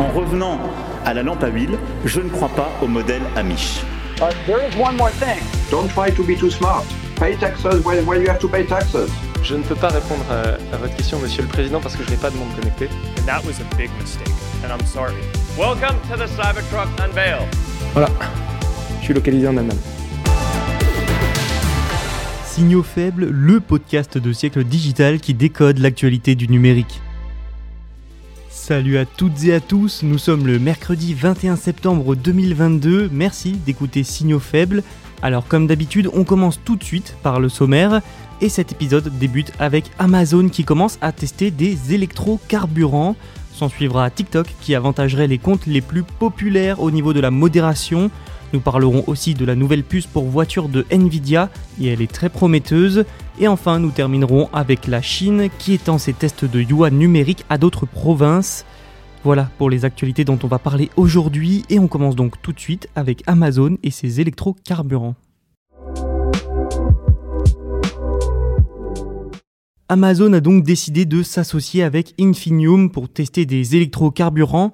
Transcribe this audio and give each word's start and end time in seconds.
En 0.00 0.08
revenant 0.18 0.58
à 1.04 1.12
la 1.12 1.22
lampe 1.22 1.44
à 1.44 1.48
huile, 1.48 1.78
je 2.06 2.22
ne 2.22 2.30
crois 2.30 2.48
pas 2.48 2.70
au 2.80 2.86
modèle 2.86 3.20
Amish. 3.36 3.82
There 4.46 4.58
is 4.66 4.74
one 4.80 4.96
more 4.96 5.10
thing. 5.10 5.42
Don't 5.70 5.88
try 5.88 6.10
to 6.10 6.22
be 6.22 6.38
too 6.38 6.48
smart. 6.48 6.84
Pay 7.16 7.36
taxes 7.36 7.84
when, 7.84 8.06
when 8.06 8.22
you 8.22 8.28
have 8.30 8.38
to 8.38 8.48
pay 8.48 8.64
taxes. 8.64 9.10
Je 9.42 9.56
ne 9.56 9.62
peux 9.62 9.74
pas 9.74 9.88
répondre 9.88 10.24
à, 10.30 10.74
à, 10.74 10.78
votre 10.78 10.96
question, 10.96 11.18
Monsieur 11.18 11.42
le 11.42 11.48
Président, 11.48 11.80
parce 11.80 11.96
que 11.96 12.02
je 12.02 12.08
n'ai 12.08 12.16
pas 12.16 12.30
de 12.30 12.36
monde 12.38 12.48
connecté. 12.58 12.88
And 13.18 13.26
that 13.26 13.42
was 13.44 13.60
a 13.60 13.76
big 13.76 13.90
mistake, 14.00 14.32
and 14.64 14.70
I'm 14.72 14.86
sorry. 14.86 15.12
Welcome 15.58 15.96
to 16.10 16.16
the 16.16 16.26
Cybertruck 16.28 16.88
Unveil. 16.98 17.46
Voilà, 17.92 18.08
je 19.00 19.04
suis 19.04 19.12
localisé 19.12 19.48
en 19.48 19.56
Allemagne. 19.58 19.76
Signaux 22.46 22.82
faibles, 22.82 23.26
le 23.26 23.60
podcast 23.60 24.16
de 24.16 24.32
siècle 24.32 24.64
digital 24.64 25.20
qui 25.20 25.34
décode 25.34 25.76
l'actualité 25.76 26.36
du 26.36 26.48
numérique. 26.48 27.02
Salut 28.62 28.98
à 28.98 29.06
toutes 29.06 29.42
et 29.44 29.54
à 29.54 29.60
tous, 29.60 30.02
nous 30.02 30.18
sommes 30.18 30.46
le 30.46 30.58
mercredi 30.58 31.14
21 31.14 31.56
septembre 31.56 32.14
2022, 32.14 33.08
merci 33.10 33.52
d'écouter 33.52 34.04
Signaux 34.04 34.38
faibles. 34.38 34.82
Alors 35.22 35.46
comme 35.48 35.66
d'habitude, 35.66 36.10
on 36.12 36.24
commence 36.24 36.60
tout 36.62 36.76
de 36.76 36.84
suite 36.84 37.16
par 37.22 37.40
le 37.40 37.48
sommaire, 37.48 38.02
et 38.42 38.50
cet 38.50 38.70
épisode 38.70 39.18
débute 39.18 39.50
avec 39.58 39.86
Amazon 39.98 40.50
qui 40.50 40.64
commence 40.64 40.98
à 41.00 41.10
tester 41.10 41.50
des 41.50 41.94
électrocarburants. 41.94 43.16
S'en 43.54 43.70
suivra 43.70 44.10
TikTok 44.10 44.46
qui 44.60 44.74
avantagerait 44.74 45.26
les 45.26 45.38
comptes 45.38 45.66
les 45.66 45.80
plus 45.80 46.02
populaires 46.02 46.80
au 46.80 46.90
niveau 46.90 47.14
de 47.14 47.20
la 47.20 47.30
modération. 47.30 48.10
Nous 48.52 48.60
parlerons 48.60 49.04
aussi 49.06 49.34
de 49.34 49.44
la 49.44 49.54
nouvelle 49.54 49.84
puce 49.84 50.06
pour 50.06 50.24
voiture 50.24 50.68
de 50.68 50.84
Nvidia 50.90 51.50
et 51.80 51.86
elle 51.86 52.02
est 52.02 52.10
très 52.10 52.28
prometteuse. 52.28 53.04
Et 53.38 53.46
enfin, 53.46 53.78
nous 53.78 53.90
terminerons 53.90 54.48
avec 54.52 54.86
la 54.86 55.02
Chine 55.02 55.48
qui 55.58 55.74
étend 55.74 55.98
ses 55.98 56.12
tests 56.12 56.44
de 56.44 56.60
yuan 56.60 56.92
numérique 56.92 57.44
à 57.48 57.58
d'autres 57.58 57.86
provinces. 57.86 58.64
Voilà 59.22 59.50
pour 59.58 59.70
les 59.70 59.84
actualités 59.84 60.24
dont 60.24 60.38
on 60.42 60.48
va 60.48 60.58
parler 60.58 60.90
aujourd'hui 60.96 61.64
et 61.68 61.78
on 61.78 61.88
commence 61.88 62.16
donc 62.16 62.40
tout 62.42 62.52
de 62.52 62.60
suite 62.60 62.88
avec 62.96 63.22
Amazon 63.26 63.76
et 63.82 63.90
ses 63.90 64.20
électrocarburants. 64.20 65.14
Amazon 69.88 70.32
a 70.32 70.40
donc 70.40 70.64
décidé 70.64 71.04
de 71.04 71.22
s'associer 71.22 71.82
avec 71.82 72.14
Infinium 72.20 72.90
pour 72.90 73.08
tester 73.08 73.44
des 73.44 73.76
électrocarburants. 73.76 74.72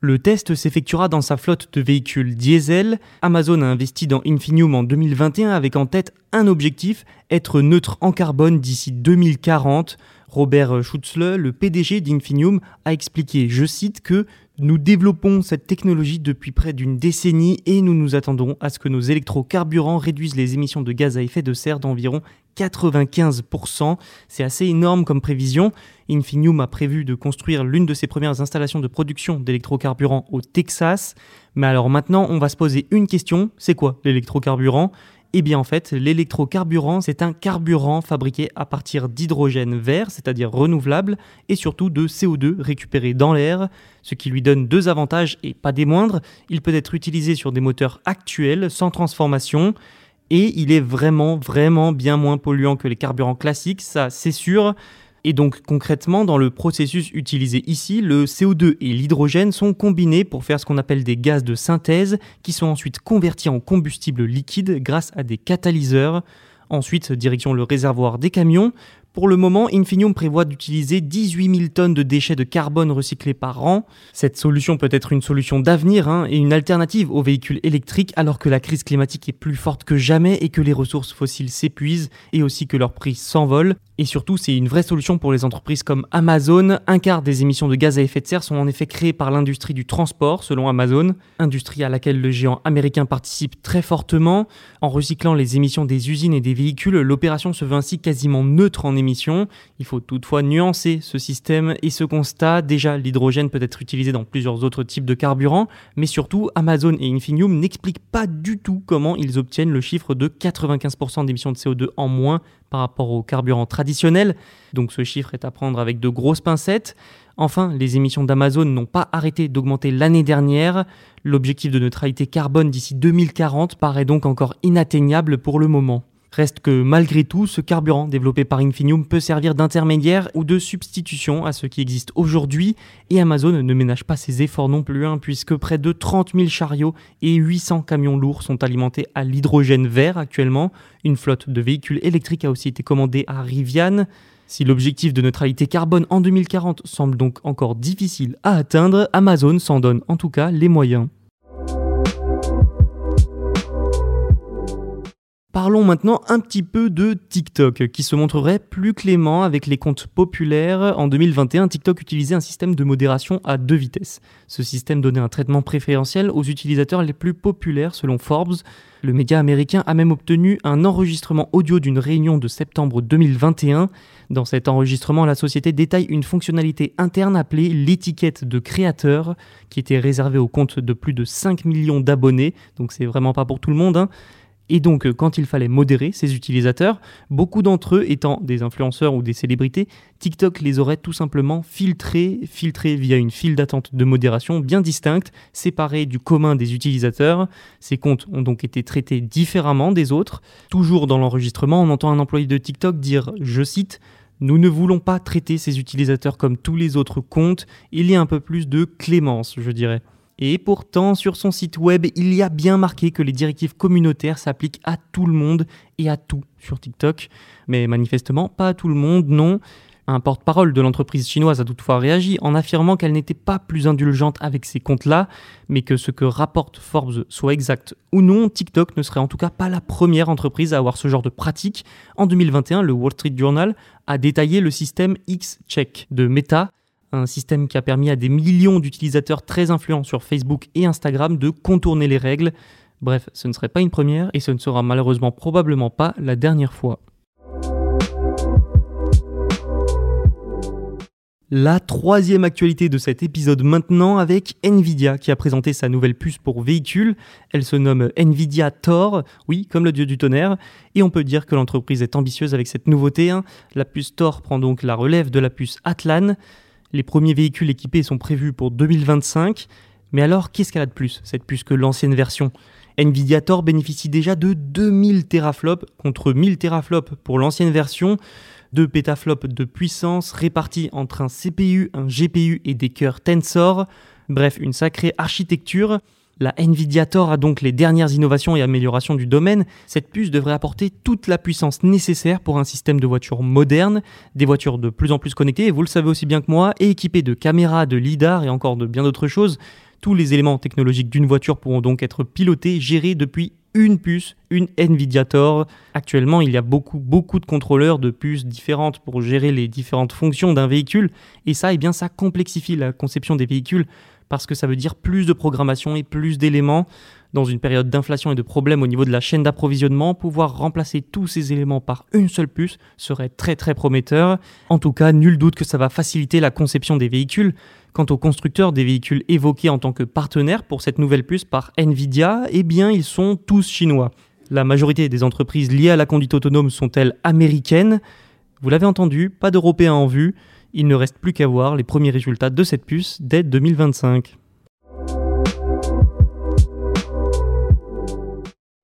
Le 0.00 0.20
test 0.20 0.54
s'effectuera 0.54 1.08
dans 1.08 1.22
sa 1.22 1.36
flotte 1.36 1.70
de 1.72 1.80
véhicules 1.80 2.36
diesel. 2.36 3.00
Amazon 3.20 3.62
a 3.62 3.66
investi 3.66 4.06
dans 4.06 4.22
Infinium 4.24 4.76
en 4.76 4.84
2021 4.84 5.50
avec 5.50 5.74
en 5.74 5.86
tête 5.86 6.14
un 6.30 6.46
objectif, 6.46 7.04
être 7.32 7.62
neutre 7.62 7.98
en 8.00 8.12
carbone 8.12 8.60
d'ici 8.60 8.92
2040. 8.92 9.96
Robert 10.28 10.84
Schutzle, 10.84 11.34
le 11.34 11.52
PDG 11.52 12.00
d'Infinium, 12.00 12.60
a 12.84 12.92
expliqué, 12.92 13.48
je 13.48 13.64
cite, 13.64 14.00
que 14.00 14.26
nous 14.60 14.78
développons 14.78 15.42
cette 15.42 15.66
technologie 15.66 16.20
depuis 16.20 16.52
près 16.52 16.72
d'une 16.72 16.98
décennie 16.98 17.58
et 17.66 17.80
nous 17.82 17.94
nous 17.94 18.14
attendons 18.14 18.56
à 18.60 18.70
ce 18.70 18.78
que 18.78 18.88
nos 18.88 19.00
électrocarburants 19.00 19.98
réduisent 19.98 20.36
les 20.36 20.54
émissions 20.54 20.82
de 20.82 20.92
gaz 20.92 21.16
à 21.16 21.22
effet 21.22 21.42
de 21.42 21.54
serre 21.54 21.80
d'environ 21.80 22.22
95%. 22.58 23.96
C'est 24.26 24.42
assez 24.42 24.66
énorme 24.66 25.04
comme 25.04 25.20
prévision. 25.20 25.72
Infinium 26.10 26.60
a 26.60 26.66
prévu 26.66 27.04
de 27.04 27.14
construire 27.14 27.64
l'une 27.64 27.86
de 27.86 27.94
ses 27.94 28.06
premières 28.06 28.40
installations 28.40 28.80
de 28.80 28.88
production 28.88 29.38
d'électrocarburants 29.38 30.24
au 30.32 30.40
Texas. 30.40 31.14
Mais 31.54 31.66
alors 31.66 31.90
maintenant, 31.90 32.26
on 32.28 32.38
va 32.38 32.48
se 32.48 32.56
poser 32.56 32.86
une 32.90 33.06
question. 33.06 33.50
C'est 33.58 33.74
quoi 33.74 34.00
l'électrocarburant? 34.04 34.92
Eh 35.34 35.42
bien 35.42 35.58
en 35.58 35.64
fait, 35.64 35.92
l'électrocarburant, 35.92 37.02
c'est 37.02 37.20
un 37.20 37.34
carburant 37.34 38.00
fabriqué 38.00 38.48
à 38.56 38.64
partir 38.64 39.10
d'hydrogène 39.10 39.78
vert, 39.78 40.10
c'est-à-dire 40.10 40.50
renouvelable, 40.50 41.18
et 41.50 41.54
surtout 41.54 41.90
de 41.90 42.08
CO2 42.08 42.58
récupéré 42.58 43.12
dans 43.12 43.34
l'air, 43.34 43.68
ce 44.02 44.14
qui 44.14 44.30
lui 44.30 44.40
donne 44.40 44.66
deux 44.68 44.88
avantages 44.88 45.36
et 45.42 45.52
pas 45.52 45.72
des 45.72 45.84
moindres. 45.84 46.20
Il 46.48 46.62
peut 46.62 46.74
être 46.74 46.94
utilisé 46.94 47.34
sur 47.34 47.52
des 47.52 47.60
moteurs 47.60 48.00
actuels, 48.06 48.70
sans 48.70 48.90
transformation, 48.90 49.74
et 50.30 50.60
il 50.60 50.72
est 50.72 50.80
vraiment, 50.80 51.36
vraiment 51.36 51.92
bien 51.92 52.16
moins 52.16 52.38
polluant 52.38 52.76
que 52.76 52.88
les 52.88 52.96
carburants 52.96 53.34
classiques, 53.34 53.80
ça 53.80 54.10
c'est 54.10 54.32
sûr. 54.32 54.74
Et 55.24 55.32
donc 55.32 55.62
concrètement, 55.62 56.24
dans 56.24 56.38
le 56.38 56.50
processus 56.50 57.10
utilisé 57.12 57.62
ici, 57.66 58.00
le 58.00 58.24
CO2 58.24 58.76
et 58.80 58.92
l'hydrogène 58.92 59.52
sont 59.52 59.74
combinés 59.74 60.24
pour 60.24 60.44
faire 60.44 60.60
ce 60.60 60.64
qu'on 60.64 60.78
appelle 60.78 61.04
des 61.04 61.16
gaz 61.16 61.42
de 61.44 61.54
synthèse, 61.54 62.18
qui 62.42 62.52
sont 62.52 62.66
ensuite 62.66 63.00
convertis 63.00 63.48
en 63.48 63.60
combustible 63.60 64.24
liquide 64.24 64.82
grâce 64.82 65.10
à 65.16 65.22
des 65.22 65.36
catalyseurs. 65.36 66.22
Ensuite, 66.70 67.12
direction 67.12 67.52
le 67.54 67.62
réservoir 67.62 68.18
des 68.18 68.30
camions, 68.30 68.72
pour 69.18 69.26
le 69.26 69.36
moment, 69.36 69.66
Infinium 69.72 70.14
prévoit 70.14 70.44
d'utiliser 70.44 71.00
18 71.00 71.56
000 71.56 71.68
tonnes 71.74 71.92
de 71.92 72.04
déchets 72.04 72.36
de 72.36 72.44
carbone 72.44 72.92
recyclés 72.92 73.34
par 73.34 73.64
an. 73.64 73.84
Cette 74.12 74.36
solution 74.36 74.76
peut 74.76 74.88
être 74.92 75.12
une 75.12 75.22
solution 75.22 75.58
d'avenir 75.58 76.06
hein, 76.08 76.28
et 76.30 76.36
une 76.36 76.52
alternative 76.52 77.10
aux 77.10 77.24
véhicules 77.24 77.58
électriques 77.64 78.12
alors 78.14 78.38
que 78.38 78.48
la 78.48 78.60
crise 78.60 78.84
climatique 78.84 79.28
est 79.28 79.32
plus 79.32 79.56
forte 79.56 79.82
que 79.82 79.96
jamais 79.96 80.36
et 80.36 80.50
que 80.50 80.60
les 80.60 80.72
ressources 80.72 81.12
fossiles 81.12 81.50
s'épuisent 81.50 82.10
et 82.32 82.44
aussi 82.44 82.68
que 82.68 82.76
leurs 82.76 82.92
prix 82.92 83.16
s'envolent. 83.16 83.74
Et 84.00 84.04
surtout, 84.04 84.36
c'est 84.36 84.56
une 84.56 84.68
vraie 84.68 84.84
solution 84.84 85.18
pour 85.18 85.32
les 85.32 85.44
entreprises 85.44 85.82
comme 85.82 86.06
Amazon. 86.12 86.78
Un 86.86 87.00
quart 87.00 87.20
des 87.20 87.42
émissions 87.42 87.66
de 87.66 87.74
gaz 87.74 87.98
à 87.98 88.02
effet 88.02 88.20
de 88.20 88.28
serre 88.28 88.44
sont 88.44 88.54
en 88.54 88.68
effet 88.68 88.86
créées 88.86 89.12
par 89.12 89.32
l'industrie 89.32 89.74
du 89.74 89.84
transport, 89.84 90.44
selon 90.44 90.68
Amazon, 90.68 91.16
industrie 91.40 91.82
à 91.82 91.88
laquelle 91.88 92.20
le 92.20 92.30
géant 92.30 92.60
américain 92.64 93.06
participe 93.06 93.60
très 93.60 93.82
fortement. 93.82 94.46
En 94.80 94.88
recyclant 94.88 95.34
les 95.34 95.56
émissions 95.56 95.84
des 95.84 96.10
usines 96.12 96.34
et 96.34 96.40
des 96.40 96.54
véhicules, 96.54 97.00
l'opération 97.00 97.52
se 97.52 97.64
veut 97.64 97.74
ainsi 97.74 97.98
quasiment 97.98 98.44
neutre 98.44 98.84
en 98.84 98.94
émissions. 98.94 99.07
Il 99.78 99.84
faut 99.84 100.00
toutefois 100.00 100.42
nuancer 100.42 100.98
ce 101.02 101.18
système 101.18 101.74
et 101.82 101.90
ce 101.90 102.04
constat. 102.04 102.62
Déjà, 102.62 102.96
l'hydrogène 102.96 103.50
peut 103.50 103.62
être 103.62 103.82
utilisé 103.82 104.12
dans 104.12 104.24
plusieurs 104.24 104.64
autres 104.64 104.82
types 104.82 105.04
de 105.04 105.14
carburants, 105.14 105.68
mais 105.96 106.06
surtout, 106.06 106.50
Amazon 106.54 106.96
et 107.00 107.12
Infinium 107.12 107.58
n'expliquent 107.58 108.04
pas 108.10 108.26
du 108.26 108.58
tout 108.58 108.82
comment 108.86 109.16
ils 109.16 109.38
obtiennent 109.38 109.70
le 109.70 109.80
chiffre 109.80 110.14
de 110.14 110.28
95% 110.28 111.26
d'émissions 111.26 111.52
de 111.52 111.56
CO2 111.56 111.88
en 111.96 112.08
moins 112.08 112.40
par 112.70 112.80
rapport 112.80 113.10
au 113.10 113.22
carburant 113.22 113.66
traditionnel. 113.66 114.36
Donc 114.72 114.92
ce 114.92 115.04
chiffre 115.04 115.34
est 115.34 115.44
à 115.44 115.50
prendre 115.50 115.78
avec 115.78 116.00
de 116.00 116.08
grosses 116.08 116.40
pincettes. 116.40 116.96
Enfin, 117.36 117.72
les 117.72 117.96
émissions 117.96 118.24
d'Amazon 118.24 118.64
n'ont 118.64 118.86
pas 118.86 119.08
arrêté 119.12 119.48
d'augmenter 119.48 119.90
l'année 119.90 120.24
dernière. 120.24 120.84
L'objectif 121.24 121.70
de 121.70 121.78
neutralité 121.78 122.26
carbone 122.26 122.70
d'ici 122.70 122.94
2040 122.94 123.76
paraît 123.76 124.04
donc 124.04 124.26
encore 124.26 124.54
inatteignable 124.62 125.38
pour 125.38 125.60
le 125.60 125.68
moment. 125.68 126.04
Reste 126.30 126.60
que 126.60 126.82
malgré 126.82 127.24
tout, 127.24 127.46
ce 127.46 127.60
carburant 127.60 128.06
développé 128.06 128.44
par 128.44 128.58
Infinium 128.58 129.06
peut 129.06 129.20
servir 129.20 129.54
d'intermédiaire 129.54 130.28
ou 130.34 130.44
de 130.44 130.58
substitution 130.58 131.46
à 131.46 131.52
ce 131.52 131.66
qui 131.66 131.80
existe 131.80 132.12
aujourd'hui, 132.14 132.76
et 133.10 133.20
Amazon 133.20 133.62
ne 133.62 133.74
ménage 133.74 134.04
pas 134.04 134.16
ses 134.16 134.42
efforts 134.42 134.68
non 134.68 134.82
plus, 134.82 135.06
hein, 135.06 135.18
puisque 135.18 135.56
près 135.56 135.78
de 135.78 135.92
30 135.92 136.32
000 136.34 136.48
chariots 136.48 136.94
et 137.22 137.34
800 137.34 137.82
camions 137.82 138.18
lourds 138.18 138.42
sont 138.42 138.62
alimentés 138.62 139.06
à 139.14 139.24
l'hydrogène 139.24 139.86
vert 139.86 140.18
actuellement. 140.18 140.70
Une 141.04 141.16
flotte 141.16 141.48
de 141.48 141.60
véhicules 141.60 142.00
électriques 142.02 142.44
a 142.44 142.50
aussi 142.50 142.68
été 142.68 142.82
commandée 142.82 143.24
à 143.26 143.42
Rivian. 143.42 144.06
Si 144.46 144.64
l'objectif 144.64 145.12
de 145.12 145.22
neutralité 145.22 145.66
carbone 145.66 146.06
en 146.08 146.20
2040 146.20 146.82
semble 146.84 147.16
donc 147.16 147.38
encore 147.42 147.74
difficile 147.74 148.36
à 148.42 148.56
atteindre, 148.56 149.08
Amazon 149.12 149.58
s'en 149.58 149.80
donne 149.80 150.02
en 150.08 150.16
tout 150.16 150.30
cas 150.30 150.50
les 150.50 150.68
moyens. 150.68 151.08
Parlons 155.60 155.82
maintenant 155.82 156.20
un 156.28 156.38
petit 156.38 156.62
peu 156.62 156.88
de 156.88 157.14
TikTok, 157.14 157.88
qui 157.88 158.04
se 158.04 158.14
montrerait 158.14 158.60
plus 158.60 158.94
clément 158.94 159.42
avec 159.42 159.66
les 159.66 159.76
comptes 159.76 160.06
populaires. 160.06 160.96
En 160.96 161.08
2021, 161.08 161.66
TikTok 161.66 162.00
utilisait 162.00 162.36
un 162.36 162.40
système 162.40 162.76
de 162.76 162.84
modération 162.84 163.40
à 163.42 163.56
deux 163.58 163.74
vitesses. 163.74 164.20
Ce 164.46 164.62
système 164.62 165.00
donnait 165.00 165.18
un 165.18 165.28
traitement 165.28 165.62
préférentiel 165.62 166.30
aux 166.30 166.44
utilisateurs 166.44 167.02
les 167.02 167.12
plus 167.12 167.34
populaires 167.34 167.96
selon 167.96 168.18
Forbes. 168.18 168.54
Le 169.02 169.12
média 169.12 169.40
américain 169.40 169.82
a 169.84 169.94
même 169.94 170.12
obtenu 170.12 170.60
un 170.62 170.84
enregistrement 170.84 171.48
audio 171.52 171.80
d'une 171.80 171.98
réunion 171.98 172.38
de 172.38 172.46
septembre 172.46 173.02
2021. 173.02 173.88
Dans 174.30 174.44
cet 174.44 174.68
enregistrement, 174.68 175.24
la 175.24 175.34
société 175.34 175.72
détaille 175.72 176.06
une 176.08 176.22
fonctionnalité 176.22 176.94
interne 176.98 177.36
appelée 177.36 177.70
l'étiquette 177.70 178.44
de 178.44 178.60
créateur, 178.60 179.34
qui 179.70 179.80
était 179.80 179.98
réservée 179.98 180.38
aux 180.38 180.48
comptes 180.48 180.78
de 180.78 180.92
plus 180.92 181.14
de 181.14 181.24
5 181.24 181.64
millions 181.64 182.00
d'abonnés, 182.00 182.54
donc 182.76 182.92
c'est 182.92 183.06
vraiment 183.06 183.32
pas 183.32 183.44
pour 183.44 183.58
tout 183.58 183.70
le 183.70 183.76
monde. 183.76 183.96
Hein. 183.96 184.08
Et 184.68 184.80
donc, 184.80 185.06
euh, 185.06 185.12
quand 185.12 185.38
il 185.38 185.46
fallait 185.46 185.68
modérer 185.68 186.12
ses 186.12 186.34
utilisateurs, 186.34 187.00
beaucoup 187.30 187.62
d'entre 187.62 187.96
eux 187.96 188.04
étant 188.08 188.40
des 188.42 188.62
influenceurs 188.62 189.14
ou 189.14 189.22
des 189.22 189.32
célébrités, 189.32 189.88
TikTok 190.18 190.60
les 190.60 190.78
aurait 190.78 190.96
tout 190.96 191.12
simplement 191.12 191.62
filtrés, 191.62 192.40
filtrés 192.44 192.96
via 192.96 193.16
une 193.16 193.30
file 193.30 193.56
d'attente 193.56 193.94
de 193.94 194.04
modération 194.04 194.60
bien 194.60 194.80
distincte, 194.80 195.32
séparée 195.52 196.06
du 196.06 196.18
commun 196.18 196.56
des 196.56 196.74
utilisateurs. 196.74 197.48
Ces 197.80 197.98
comptes 197.98 198.26
ont 198.32 198.42
donc 198.42 198.64
été 198.64 198.82
traités 198.82 199.20
différemment 199.20 199.92
des 199.92 200.12
autres. 200.12 200.42
Toujours 200.70 201.06
dans 201.06 201.18
l'enregistrement, 201.18 201.82
on 201.82 201.90
entend 201.90 202.10
un 202.10 202.18
employé 202.18 202.46
de 202.46 202.58
TikTok 202.58 203.00
dire, 203.00 203.32
je 203.40 203.62
cite, 203.62 204.00
nous 204.40 204.58
ne 204.58 204.68
voulons 204.68 205.00
pas 205.00 205.18
traiter 205.18 205.58
ces 205.58 205.80
utilisateurs 205.80 206.36
comme 206.36 206.56
tous 206.56 206.76
les 206.76 206.96
autres 206.96 207.20
comptes, 207.20 207.66
il 207.90 208.10
y 208.10 208.14
a 208.14 208.20
un 208.20 208.26
peu 208.26 208.40
plus 208.40 208.68
de 208.68 208.84
clémence, 208.84 209.54
je 209.58 209.70
dirais. 209.70 210.00
Et 210.38 210.58
pourtant, 210.58 211.14
sur 211.14 211.36
son 211.36 211.50
site 211.50 211.78
web, 211.78 212.06
il 212.14 212.32
y 212.32 212.42
a 212.42 212.48
bien 212.48 212.78
marqué 212.78 213.10
que 213.10 213.22
les 213.22 213.32
directives 213.32 213.76
communautaires 213.76 214.38
s'appliquent 214.38 214.80
à 214.84 214.96
tout 214.96 215.26
le 215.26 215.32
monde 215.32 215.66
et 215.98 216.08
à 216.08 216.16
tout 216.16 216.44
sur 216.58 216.78
TikTok. 216.78 217.28
Mais 217.66 217.86
manifestement, 217.86 218.48
pas 218.48 218.68
à 218.68 218.74
tout 218.74 218.88
le 218.88 218.94
monde, 218.94 219.28
non. 219.28 219.60
Un 220.10 220.20
porte-parole 220.20 220.72
de 220.72 220.80
l'entreprise 220.80 221.28
chinoise 221.28 221.60
a 221.60 221.64
toutefois 221.64 221.98
réagi 221.98 222.38
en 222.40 222.54
affirmant 222.54 222.96
qu'elle 222.96 223.12
n'était 223.12 223.34
pas 223.34 223.58
plus 223.58 223.86
indulgente 223.86 224.38
avec 224.40 224.64
ces 224.64 224.80
comptes-là, 224.80 225.28
mais 225.68 225.82
que 225.82 225.98
ce 225.98 226.10
que 226.10 226.24
rapporte 226.24 226.78
Forbes 226.78 227.26
soit 227.28 227.52
exact 227.52 227.94
ou 228.10 228.22
non, 228.22 228.48
TikTok 228.48 228.96
ne 228.96 229.02
serait 229.02 229.20
en 229.20 229.28
tout 229.28 229.36
cas 229.36 229.50
pas 229.50 229.68
la 229.68 229.82
première 229.82 230.30
entreprise 230.30 230.72
à 230.72 230.78
avoir 230.78 230.96
ce 230.96 231.08
genre 231.08 231.20
de 231.20 231.28
pratique. 231.28 231.84
En 232.16 232.24
2021, 232.24 232.80
le 232.80 232.92
Wall 232.94 233.12
Street 233.12 233.34
Journal 233.36 233.76
a 234.06 234.16
détaillé 234.16 234.62
le 234.62 234.70
système 234.70 235.14
X-Check 235.26 236.06
de 236.10 236.26
Meta, 236.26 236.70
un 237.12 237.26
système 237.26 237.68
qui 237.68 237.78
a 237.78 237.82
permis 237.82 238.10
à 238.10 238.16
des 238.16 238.28
millions 238.28 238.80
d'utilisateurs 238.80 239.42
très 239.42 239.70
influents 239.70 240.04
sur 240.04 240.22
Facebook 240.22 240.68
et 240.74 240.86
Instagram 240.86 241.38
de 241.38 241.50
contourner 241.50 242.08
les 242.08 242.18
règles. 242.18 242.52
Bref, 243.00 243.28
ce 243.32 243.48
ne 243.48 243.52
serait 243.52 243.68
pas 243.68 243.80
une 243.80 243.90
première 243.90 244.30
et 244.34 244.40
ce 244.40 244.50
ne 244.50 244.58
sera 244.58 244.82
malheureusement 244.82 245.32
probablement 245.32 245.90
pas 245.90 246.14
la 246.18 246.36
dernière 246.36 246.72
fois. 246.72 247.00
La 251.50 251.80
troisième 251.80 252.44
actualité 252.44 252.90
de 252.90 252.98
cet 252.98 253.22
épisode 253.22 253.62
maintenant 253.62 254.18
avec 254.18 254.56
Nvidia 254.62 255.16
qui 255.16 255.30
a 255.30 255.36
présenté 255.36 255.72
sa 255.72 255.88
nouvelle 255.88 256.14
puce 256.14 256.36
pour 256.36 256.60
véhicule. 256.60 257.16
Elle 257.54 257.64
se 257.64 257.76
nomme 257.76 258.10
Nvidia 258.18 258.70
Thor, 258.70 259.22
oui, 259.48 259.64
comme 259.64 259.86
le 259.86 259.92
dieu 259.92 260.04
du 260.04 260.18
tonnerre. 260.18 260.58
Et 260.94 261.02
on 261.02 261.08
peut 261.08 261.24
dire 261.24 261.46
que 261.46 261.54
l'entreprise 261.54 262.02
est 262.02 262.16
ambitieuse 262.16 262.52
avec 262.52 262.66
cette 262.66 262.86
nouveauté. 262.86 263.30
Hein. 263.30 263.44
La 263.74 263.86
puce 263.86 264.14
Thor 264.14 264.42
prend 264.42 264.58
donc 264.58 264.82
la 264.82 264.94
relève 264.94 265.30
de 265.30 265.38
la 265.38 265.48
puce 265.48 265.78
Atlan. 265.84 266.34
Les 266.92 267.02
premiers 267.02 267.34
véhicules 267.34 267.70
équipés 267.70 268.02
sont 268.02 268.18
prévus 268.18 268.52
pour 268.52 268.70
2025. 268.70 269.66
Mais 270.12 270.22
alors, 270.22 270.52
qu'est-ce 270.52 270.72
qu'elle 270.72 270.82
a 270.82 270.86
de 270.86 270.92
plus, 270.92 271.20
cette 271.22 271.44
puce, 271.44 271.64
que 271.64 271.74
l'ancienne 271.74 272.14
version? 272.14 272.50
Nvidia 272.96 273.40
Thor 273.40 273.62
bénéficie 273.62 274.08
déjà 274.08 274.34
de 274.34 274.54
2000 274.54 275.26
teraflops 275.26 275.84
contre 275.98 276.32
1000 276.32 276.58
teraflops 276.58 277.12
pour 277.22 277.38
l'ancienne 277.38 277.70
version. 277.70 278.16
2 278.72 278.88
pétaflops 278.88 279.48
de 279.48 279.64
puissance 279.64 280.32
répartis 280.32 280.88
entre 280.92 281.22
un 281.22 281.28
CPU, 281.28 281.90
un 281.94 282.06
GPU 282.06 282.60
et 282.64 282.74
des 282.74 282.88
cœurs 282.88 283.20
Tensor. 283.20 283.86
Bref, 284.28 284.58
une 284.60 284.72
sacrée 284.72 285.12
architecture. 285.16 286.00
La 286.40 286.54
Nvidia 286.56 287.04
Thor 287.04 287.32
a 287.32 287.36
donc 287.36 287.62
les 287.62 287.72
dernières 287.72 288.12
innovations 288.12 288.54
et 288.54 288.62
améliorations 288.62 289.16
du 289.16 289.26
domaine. 289.26 289.64
Cette 289.88 290.08
puce 290.08 290.30
devrait 290.30 290.52
apporter 290.52 290.90
toute 290.90 291.26
la 291.26 291.36
puissance 291.36 291.82
nécessaire 291.82 292.38
pour 292.38 292.58
un 292.60 292.64
système 292.64 293.00
de 293.00 293.06
voitures 293.08 293.42
moderne, 293.42 294.02
des 294.36 294.44
voitures 294.44 294.78
de 294.78 294.88
plus 294.88 295.10
en 295.10 295.18
plus 295.18 295.34
connectées, 295.34 295.72
vous 295.72 295.82
le 295.82 295.88
savez 295.88 296.08
aussi 296.08 296.26
bien 296.26 296.40
que 296.40 296.50
moi, 296.50 296.74
et 296.78 296.90
équipées 296.90 297.22
de 297.22 297.34
caméras, 297.34 297.86
de 297.86 297.96
lidar 297.96 298.44
et 298.44 298.48
encore 298.48 298.76
de 298.76 298.86
bien 298.86 299.02
d'autres 299.02 299.26
choses. 299.26 299.58
Tous 300.00 300.14
les 300.14 300.32
éléments 300.32 300.58
technologiques 300.58 301.10
d'une 301.10 301.26
voiture 301.26 301.56
pourront 301.56 301.80
donc 301.80 302.04
être 302.04 302.22
pilotés, 302.22 302.80
gérés 302.80 303.16
depuis 303.16 303.52
une 303.74 303.98
puce, 303.98 304.36
une 304.50 304.68
Nvidia 304.76 305.24
Thor. 305.24 305.66
Actuellement, 305.94 306.40
il 306.40 306.50
y 306.50 306.56
a 306.56 306.62
beaucoup, 306.62 306.98
beaucoup 306.98 307.38
de 307.38 307.46
contrôleurs 307.46 307.98
de 307.98 308.10
puces 308.10 308.46
différentes 308.46 308.98
pour 309.00 309.22
gérer 309.22 309.52
les 309.52 309.68
différentes 309.68 310.12
fonctions 310.12 310.52
d'un 310.52 310.66
véhicule. 310.66 311.10
Et 311.46 311.54
ça, 311.54 311.72
eh 311.72 311.78
bien, 311.78 311.92
ça 311.92 312.08
complexifie 312.08 312.76
la 312.76 312.92
conception 312.92 313.36
des 313.36 313.46
véhicules 313.46 313.86
parce 314.28 314.46
que 314.46 314.54
ça 314.54 314.66
veut 314.66 314.76
dire 314.76 314.94
plus 314.94 315.26
de 315.26 315.32
programmation 315.32 315.96
et 315.96 316.02
plus 316.02 316.38
d'éléments. 316.38 316.86
Dans 317.34 317.44
une 317.44 317.60
période 317.60 317.90
d'inflation 317.90 318.32
et 318.32 318.34
de 318.34 318.42
problèmes 318.42 318.82
au 318.82 318.86
niveau 318.86 319.04
de 319.04 319.10
la 319.10 319.20
chaîne 319.20 319.42
d'approvisionnement, 319.42 320.14
pouvoir 320.14 320.56
remplacer 320.56 321.02
tous 321.02 321.26
ces 321.26 321.52
éléments 321.52 321.82
par 321.82 322.06
une 322.14 322.30
seule 322.30 322.48
puce 322.48 322.78
serait 322.96 323.28
très 323.28 323.54
très 323.54 323.74
prometteur. 323.74 324.38
En 324.70 324.78
tout 324.78 324.92
cas, 324.92 325.12
nul 325.12 325.36
doute 325.36 325.54
que 325.54 325.64
ça 325.66 325.76
va 325.76 325.90
faciliter 325.90 326.40
la 326.40 326.50
conception 326.50 326.96
des 326.96 327.10
véhicules. 327.10 327.54
Quant 327.92 328.06
aux 328.10 328.18
constructeurs 328.18 328.72
des 328.72 328.84
véhicules 328.84 329.24
évoqués 329.28 329.68
en 329.68 329.78
tant 329.78 329.92
que 329.92 330.02
partenaires 330.02 330.62
pour 330.62 330.82
cette 330.82 330.98
nouvelle 330.98 331.24
puce 331.24 331.44
par 331.44 331.72
Nvidia, 331.76 332.42
eh 332.50 332.62
bien 332.62 332.90
ils 332.90 333.04
sont 333.04 333.36
tous 333.36 333.68
chinois. 333.68 334.10
La 334.50 334.64
majorité 334.64 335.08
des 335.08 335.22
entreprises 335.22 335.70
liées 335.70 335.90
à 335.90 335.96
la 335.96 336.06
conduite 336.06 336.32
autonome 336.32 336.70
sont-elles 336.70 337.14
américaines 337.22 338.00
Vous 338.62 338.70
l'avez 338.70 338.86
entendu, 338.86 339.28
pas 339.28 339.50
d'Européens 339.50 339.92
en 339.92 340.06
vue. 340.06 340.34
Il 340.72 340.86
ne 340.86 340.94
reste 340.94 341.18
plus 341.18 341.32
qu'à 341.32 341.46
voir 341.46 341.76
les 341.76 341.84
premiers 341.84 342.10
résultats 342.10 342.50
de 342.50 342.64
cette 342.64 342.86
puce 342.86 343.20
dès 343.20 343.42
2025. 343.42 344.37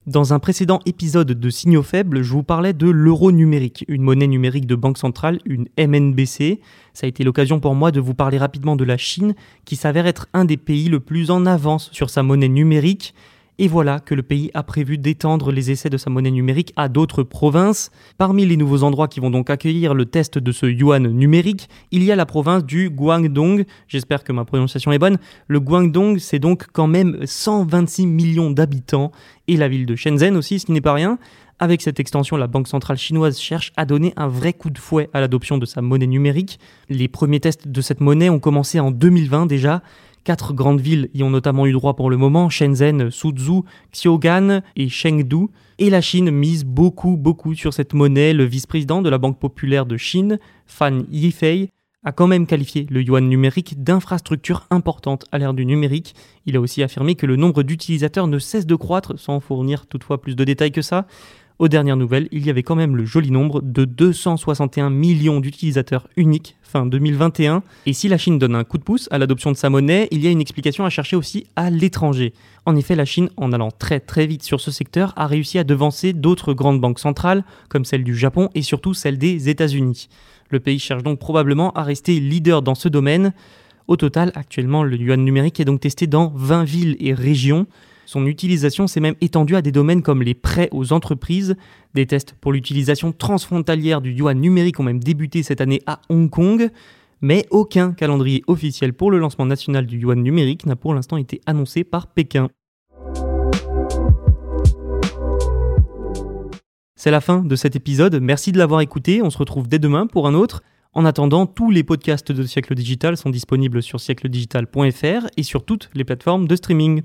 Dans 0.07 0.35
un 0.35 0.39
précédent 0.39 0.81
épisode 0.85 1.33
de 1.33 1.49
Signaux 1.49 1.83
faibles, 1.83 2.21
je 2.21 2.31
vous 2.31 2.43
parlais 2.43 2.75
de 2.75 2.91
l'euro 2.91 3.33
numérique, 3.33 3.87
une 3.89 4.03
monnaie 4.03 4.27
numérique 4.27 4.67
de 4.67 4.75
banque 4.75 4.99
centrale, 4.99 5.39
une 5.47 5.67
MNBC. 5.79 6.61
Ça 6.93 7.07
a 7.07 7.09
été 7.09 7.25
l'occasion 7.25 7.59
pour 7.59 7.75
moi 7.75 7.91
de 7.91 8.01
vous 8.01 8.13
parler 8.13 8.37
rapidement 8.37 8.77
de 8.77 8.85
la 8.85 8.99
Chine, 8.99 9.35
qui 9.65 9.77
s'avère 9.77 10.07
être 10.07 10.29
un 10.35 10.45
des 10.45 10.59
pays 10.59 10.91
le 10.91 11.01
plus 11.01 11.31
en 11.31 11.47
avance 11.47 11.89
sur 11.93 12.11
sa 12.11 12.23
monnaie 12.23 12.51
numérique. 12.51 13.15
Et 13.61 13.69
voilà 13.69 14.01
que 14.01 14.17
le 14.17 14.25
pays 14.25 14.51
a 14.55 14.65
prévu 14.65 14.99
d'étendre 14.99 15.53
les 15.53 15.71
essais 15.71 15.89
de 15.89 15.97
sa 15.97 16.11
monnaie 16.11 16.33
numérique 16.33 16.73
à 16.75 16.89
d'autres 16.89 17.23
provinces. 17.23 17.93
Parmi 18.19 18.45
les 18.45 18.57
nouveaux 18.57 18.83
endroits 18.83 19.07
qui 19.07 19.21
vont 19.21 19.31
donc 19.31 19.49
accueillir 19.49 19.95
le 19.95 20.07
test 20.07 20.39
de 20.39 20.51
ce 20.51 20.67
yuan 20.67 21.07
numérique, 21.07 21.69
il 21.93 22.03
y 22.03 22.11
a 22.11 22.17
la 22.17 22.27
province 22.27 22.65
du 22.65 22.91
Guangdong. 22.91 23.65
J'espère 23.87 24.25
que 24.25 24.33
ma 24.33 24.45
prononciation 24.45 24.91
est 24.91 24.99
bonne. 24.99 25.19
Le 25.47 25.61
Guangdong, 25.61 26.19
c'est 26.19 26.41
donc 26.41 26.67
quand 26.73 26.89
même 26.89 27.19
126 27.25 28.07
millions 28.07 28.51
d'habitants. 28.51 29.13
Et 29.47 29.57
la 29.57 29.69
ville 29.69 29.87
de 29.87 29.95
Shenzhen 29.95 30.37
aussi, 30.37 30.59
ce 30.59 30.67
qui 30.67 30.73
n'est 30.73 30.81
pas 30.81 30.95
rien. 30.95 31.19
Avec 31.61 31.81
cette 31.81 32.01
extension, 32.01 32.37
la 32.37 32.49
Banque 32.49 32.67
centrale 32.67 32.99
chinoise 32.99 33.39
cherche 33.39 33.73
à 33.77 33.85
donner 33.85 34.13
un 34.17 34.27
vrai 34.27 34.53
coup 34.53 34.71
de 34.71 34.79
fouet 34.79 35.09
à 35.13 35.21
l'adoption 35.21 35.59
de 35.59 35.67
sa 35.67 35.81
monnaie 35.81 36.09
numérique. 36.09 36.59
Les 36.89 37.07
premiers 37.07 37.39
tests 37.39 37.69
de 37.69 37.81
cette 37.81 38.01
monnaie 38.01 38.31
ont 38.31 38.41
commencé 38.41 38.81
en 38.81 38.91
2020 38.91 39.47
déjà. 39.47 39.81
Quatre 40.25 40.55
grandes 40.55 40.81
villes 40.81 41.11
y 41.13 41.23
ont 41.23 41.29
notamment 41.29 41.67
eu 41.67 41.73
droit 41.73 41.95
pour 41.95 42.09
le 42.09 42.17
moment, 42.17 42.49
Shenzhen, 42.49 43.11
Suzhou, 43.11 43.65
Xiaogan 43.93 44.63
et 44.75 44.89
Chengdu. 44.89 45.49
Et 45.79 45.91
la 45.91 46.01
Chine 46.01 46.31
mise 46.31 46.65
beaucoup, 46.65 47.19
beaucoup 47.19 47.55
sur 47.55 47.75
cette 47.75 47.93
monnaie. 47.93 48.33
Le 48.33 48.45
vice-président 48.45 49.03
de 49.03 49.11
la 49.11 49.19
Banque 49.19 49.39
populaire 49.39 49.85
de 49.85 49.99
Chine, 49.99 50.39
Fan 50.67 51.05
Yifei, 51.11 51.69
a 52.05 52.13
quand 52.13 52.27
même 52.27 52.47
qualifié 52.47 52.87
le 52.91 53.03
yuan 53.03 53.29
numérique 53.29 53.83
d'infrastructure 53.83 54.67
importante 54.71 55.27
à 55.31 55.39
l'ère 55.39 55.53
du 55.53 55.67
numérique. 55.67 56.15
Il 56.47 56.57
a 56.57 56.61
aussi 56.61 56.83
affirmé 56.83 57.17
que 57.17 57.27
le 57.27 57.37
nombre 57.37 57.63
d'utilisateurs 57.63 58.27
ne 58.27 58.39
cesse 58.39 58.67
de 58.67 58.75
croître, 58.77 59.19
sans 59.19 59.41
fournir 59.41 59.87
toutefois 59.87 60.21
plus 60.21 60.37
de 60.37 60.45
détails 60.45 60.73
que 60.73 60.83
ça. 60.83 61.07
Aux 61.61 61.69
dernières 61.69 61.97
nouvelles, 61.97 62.29
il 62.33 62.45
y 62.45 62.51
avait 62.51 62.65
quand 62.65 62.75
même 62.75 62.97
le 62.97 63.05
joli 63.05 63.31
nombre 63.31 63.63
de 63.63 63.85
261 63.85 64.91
millions 64.91 65.39
d'utilisateurs 65.39 66.09
uniques 66.17 66.57
fin 66.63 66.85
2021. 66.85 67.63
Et 67.87 67.93
si 67.93 68.09
la 68.09 68.19
Chine 68.19 68.41
donne 68.41 68.57
un 68.57 68.65
coup 68.65 68.77
de 68.77 68.83
pouce 68.83 69.07
à 69.13 69.19
l'adoption 69.19 69.53
de 69.53 69.57
sa 69.57 69.71
monnaie, 69.71 70.09
il 70.11 70.25
y 70.25 70.27
a 70.27 70.33
une 70.33 70.41
explication 70.41 70.85
à 70.85 70.91
chercher 70.91 71.15
aussi 71.15 71.47
à 71.55 71.71
l'étranger. 71.71 72.33
En 72.67 72.75
effet, 72.75 72.97
la 72.97 73.05
Chine, 73.05 73.29
en 73.37 73.53
allant 73.53 73.71
très 73.71 74.01
très 74.01 74.27
vite 74.27 74.43
sur 74.43 74.61
ce 74.61 74.73
secteur, 74.73 75.13
a 75.15 75.29
réussi 75.29 75.57
à 75.61 75.63
devancer 75.63 76.13
d'autres 76.13 76.55
grandes 76.55 76.81
banques 76.81 76.99
centrales, 76.99 77.45
comme 77.69 77.85
celle 77.85 78.03
du 78.03 78.17
Japon 78.17 78.51
et 78.57 78.63
surtout 78.63 78.93
celle 78.93 79.17
des 79.17 79.49
États-Unis. 79.49 80.09
Le 80.51 80.59
pays 80.59 80.81
cherche 80.81 81.05
donc 81.05 81.21
probablement 81.21 81.71
à 81.75 81.85
rester 81.85 82.19
leader 82.19 82.63
dans 82.63 82.75
ce 82.75 82.89
domaine. 82.89 83.33
Au 83.87 83.97
total, 83.97 84.33
actuellement, 84.35 84.83
le 84.83 84.97
yuan 84.97 85.25
numérique 85.25 85.61
est 85.61 85.65
donc 85.65 85.83
testé 85.83 86.09
dans 86.09 86.33
20 86.35 86.65
villes 86.65 86.97
et 86.99 87.15
régions. 87.15 87.69
Son 88.07 88.27
utilisation 88.27 88.87
s'est 88.87 89.01
même 89.01 89.15
étendue 89.21 89.57
à 89.57 89.63
des 89.63 89.73
domaines 89.73 90.03
comme 90.03 90.23
les 90.23 90.35
prêts 90.35 90.69
aux 90.73 90.93
entreprises. 90.93 91.57
Des 91.95 92.07
tests 92.07 92.35
pour 92.41 92.53
l'utilisation 92.53 93.13
transfrontalière 93.13 94.01
du 94.01 94.13
yuan 94.13 94.39
numérique 94.39 94.81
ont 94.81 94.85
même 94.85 95.03
débuté 95.03 95.43
cette 95.43 95.61
année 95.61 95.81
à 95.87 96.01
Hong 96.09 96.31
Kong. 96.31 96.71
Mais 97.21 97.47
aucun 97.51 97.93
calendrier 97.93 98.43
officiel 98.47 98.93
pour 98.93 99.11
le 99.11 99.19
lancement 99.19 99.47
national 99.47 99.87
du 99.87 99.99
yuan 99.99 100.23
numérique 100.23 100.67
n'a 100.67 100.77
pour 100.77 100.95
l'instant 100.95 101.17
été 101.17 101.41
annoncé 101.47 101.85
par 101.85 102.09
Pékin. 102.09 102.49
C'est 106.97 107.11
la 107.11 107.21
fin 107.21 107.41
de 107.41 107.57
cet 107.57 107.77
épisode, 107.77 108.19
merci 108.21 108.51
de 108.51 108.59
l'avoir 108.59 108.81
écouté, 108.81 109.21
on 109.21 109.29
se 109.29 109.37
retrouve 109.37 109.69
dès 109.69 109.79
demain 109.79 110.07
pour 110.07 110.27
un 110.27 110.33
autre. 110.33 110.63
En 110.95 111.05
attendant, 111.05 111.45
tous 111.45 111.71
les 111.71 111.83
podcasts 111.83 112.31
de 112.31 112.45
Siècle 112.45 112.75
Digital 112.75 113.17
sont 113.17 113.31
disponibles 113.31 113.83
sur 113.83 114.01
siècledigital.fr 114.01 115.27
et 115.37 115.43
sur 115.43 115.65
toutes 115.65 115.91
les 115.95 116.05
plateformes 116.05 116.47
de 116.47 116.57
streaming. 116.57 117.03